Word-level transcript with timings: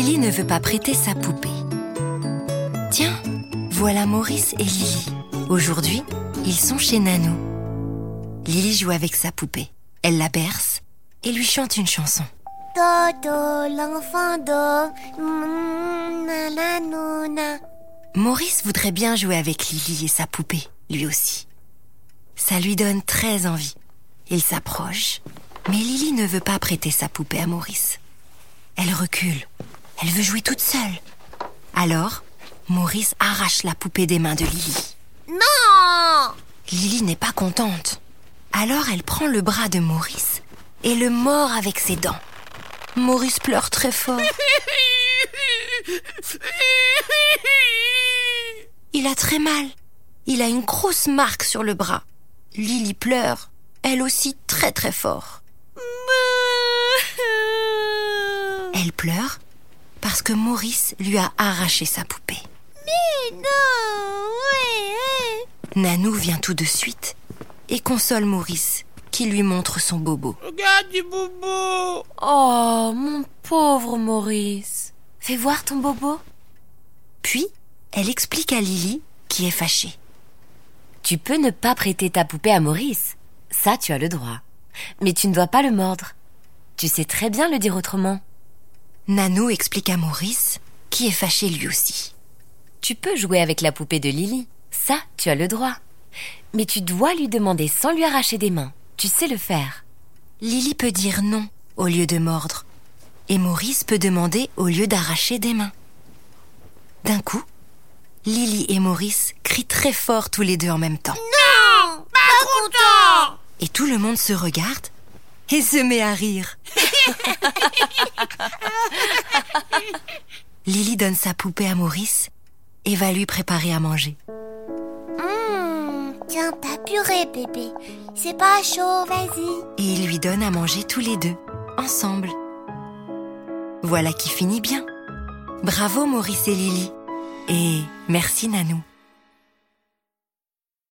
Lily 0.00 0.18
ne 0.18 0.30
veut 0.30 0.46
pas 0.46 0.60
prêter 0.60 0.94
sa 0.94 1.14
poupée. 1.14 1.50
Tiens, 2.90 3.20
voilà 3.70 4.06
Maurice 4.06 4.54
et 4.54 4.64
Lily. 4.64 5.12
Aujourd'hui, 5.50 6.02
ils 6.46 6.56
sont 6.56 6.78
chez 6.78 6.98
Nanou. 6.98 7.36
Lily 8.46 8.78
joue 8.78 8.92
avec 8.92 9.14
sa 9.14 9.30
poupée. 9.30 9.70
Elle 10.00 10.16
la 10.16 10.30
berce 10.30 10.80
et 11.22 11.32
lui 11.32 11.44
chante 11.44 11.76
une 11.76 11.86
chanson. 11.86 12.24
Dodo, 12.74 13.68
l'enfant 13.76 14.38
do. 14.38 14.90
Maurice 18.14 18.62
voudrait 18.64 18.92
bien 18.92 19.16
jouer 19.16 19.36
avec 19.36 19.68
Lily 19.68 20.06
et 20.06 20.08
sa 20.08 20.26
poupée, 20.26 20.66
lui 20.88 21.06
aussi. 21.06 21.46
Ça 22.36 22.58
lui 22.58 22.74
donne 22.74 23.02
très 23.02 23.44
envie. 23.44 23.74
Il 24.30 24.40
s'approche, 24.40 25.20
mais 25.68 25.76
Lily 25.76 26.12
ne 26.12 26.24
veut 26.24 26.40
pas 26.40 26.58
prêter 26.58 26.90
sa 26.90 27.10
poupée 27.10 27.40
à 27.40 27.46
Maurice. 27.46 28.00
Elle 28.76 28.94
recule. 28.94 29.46
Elle 30.02 30.08
veut 30.08 30.22
jouer 30.22 30.40
toute 30.40 30.60
seule. 30.60 30.80
Alors, 31.74 32.22
Maurice 32.68 33.14
arrache 33.18 33.64
la 33.64 33.74
poupée 33.74 34.06
des 34.06 34.18
mains 34.18 34.34
de 34.34 34.44
Lily. 34.44 34.96
Non 35.28 36.34
Lily 36.70 37.02
n'est 37.02 37.16
pas 37.16 37.32
contente. 37.32 38.00
Alors 38.52 38.88
elle 38.92 39.02
prend 39.02 39.26
le 39.26 39.42
bras 39.42 39.68
de 39.68 39.78
Maurice 39.78 40.42
et 40.82 40.94
le 40.94 41.10
mord 41.10 41.52
avec 41.52 41.78
ses 41.78 41.96
dents. 41.96 42.18
Maurice 42.96 43.38
pleure 43.38 43.70
très 43.70 43.92
fort. 43.92 44.20
Il 48.92 49.06
a 49.06 49.14
très 49.14 49.38
mal. 49.38 49.66
Il 50.26 50.42
a 50.42 50.48
une 50.48 50.62
grosse 50.62 51.06
marque 51.06 51.42
sur 51.42 51.62
le 51.62 51.74
bras. 51.74 52.02
Lily 52.54 52.94
pleure, 52.94 53.50
elle 53.82 54.02
aussi 54.02 54.36
très 54.46 54.72
très 54.72 54.92
fort. 54.92 55.42
Elle 58.74 58.92
pleure 58.92 59.38
parce 60.00 60.22
que 60.22 60.32
Maurice 60.32 60.94
lui 60.98 61.18
a 61.18 61.32
arraché 61.38 61.84
sa 61.84 62.04
poupée. 62.04 62.42
Mais 62.86 63.36
non 63.36 63.42
ouais, 64.52 64.94
ouais. 64.94 65.80
Nanou 65.82 66.12
vient 66.12 66.38
tout 66.38 66.54
de 66.54 66.64
suite 66.64 67.16
et 67.68 67.80
console 67.80 68.24
Maurice 68.24 68.84
qui 69.10 69.26
lui 69.26 69.42
montre 69.42 69.80
son 69.80 69.98
bobo. 69.98 70.36
Regarde 70.44 70.88
du 70.92 71.02
bobo 71.02 72.04
Oh, 72.22 72.92
mon 72.94 73.24
pauvre 73.42 73.98
Maurice. 73.98 74.92
Fais 75.18 75.36
voir 75.36 75.64
ton 75.64 75.76
bobo. 75.76 76.18
Puis, 77.22 77.46
elle 77.92 78.08
explique 78.08 78.52
à 78.52 78.60
Lily 78.60 79.02
qui 79.28 79.46
est 79.46 79.52
fâchée. 79.52 79.96
Tu 81.02 81.18
peux 81.18 81.36
ne 81.36 81.50
pas 81.50 81.74
prêter 81.74 82.10
ta 82.10 82.24
poupée 82.24 82.52
à 82.52 82.60
Maurice. 82.60 83.16
Ça, 83.50 83.76
tu 83.76 83.92
as 83.92 83.98
le 83.98 84.08
droit. 84.08 84.40
Mais 85.00 85.12
tu 85.12 85.28
ne 85.28 85.34
dois 85.34 85.48
pas 85.48 85.62
le 85.62 85.70
mordre. 85.70 86.12
Tu 86.76 86.88
sais 86.88 87.04
très 87.04 87.30
bien 87.30 87.50
le 87.50 87.58
dire 87.58 87.76
autrement. 87.76 88.20
Nanou 89.08 89.50
explique 89.50 89.90
à 89.90 89.96
Maurice 89.96 90.60
qui 90.90 91.06
est 91.06 91.12
fâché 91.12 91.48
lui 91.48 91.68
aussi. 91.68 92.14
Tu 92.80 92.94
peux 92.94 93.16
jouer 93.16 93.40
avec 93.40 93.60
la 93.60 93.72
poupée 93.72 94.00
de 94.00 94.08
Lily. 94.08 94.46
Ça, 94.70 94.98
tu 95.16 95.28
as 95.30 95.34
le 95.34 95.48
droit. 95.48 95.74
Mais 96.54 96.64
tu 96.64 96.80
dois 96.80 97.14
lui 97.14 97.28
demander 97.28 97.68
sans 97.68 97.92
lui 97.92 98.04
arracher 98.04 98.38
des 98.38 98.50
mains. 98.50 98.72
Tu 98.96 99.08
sais 99.08 99.28
le 99.28 99.36
faire. 99.36 99.84
Lily 100.40 100.74
peut 100.74 100.92
dire 100.92 101.22
non 101.22 101.48
au 101.76 101.86
lieu 101.86 102.06
de 102.06 102.18
mordre. 102.18 102.64
Et 103.28 103.38
Maurice 103.38 103.84
peut 103.84 103.98
demander 103.98 104.50
au 104.56 104.66
lieu 104.66 104.86
d'arracher 104.86 105.38
des 105.38 105.54
mains. 105.54 105.72
D'un 107.04 107.20
coup, 107.20 107.42
Lily 108.26 108.66
et 108.68 108.80
Maurice 108.80 109.34
crient 109.42 109.64
très 109.64 109.92
fort 109.92 110.30
tous 110.30 110.42
les 110.42 110.56
deux 110.56 110.70
en 110.70 110.78
même 110.78 110.98
temps. 110.98 111.14
Non 111.14 112.04
Pas 112.12 112.18
content 112.42 113.38
Et 113.60 113.68
tout 113.68 113.86
le 113.86 113.98
monde 113.98 114.18
se 114.18 114.32
regarde 114.32 114.88
et 115.50 115.62
se 115.62 115.78
met 115.78 116.00
à 116.00 116.14
rire. 116.14 116.58
Lily 120.70 120.96
donne 120.96 121.16
sa 121.16 121.34
poupée 121.34 121.66
à 121.66 121.74
Maurice 121.74 122.30
et 122.84 122.94
va 122.94 123.10
lui 123.10 123.26
préparer 123.26 123.74
à 123.74 123.80
manger. 123.80 124.16
Hum, 125.18 126.14
Tiens 126.28 126.52
ta 126.52 126.78
purée, 126.84 127.26
bébé. 127.34 127.70
C'est 128.14 128.38
pas 128.38 128.62
chaud, 128.62 129.04
vas-y. 129.08 129.82
Et 129.84 129.94
il 129.94 130.06
lui 130.06 130.20
donne 130.20 130.44
à 130.44 130.52
manger 130.52 130.84
tous 130.84 131.00
les 131.00 131.16
deux, 131.16 131.34
ensemble. 131.76 132.28
Voilà 133.82 134.12
qui 134.12 134.28
finit 134.28 134.60
bien. 134.60 134.86
Bravo 135.64 136.06
Maurice 136.06 136.46
et 136.46 136.54
Lily. 136.54 136.92
Et 137.48 137.80
merci 138.08 138.48
Nanou. 138.48 138.80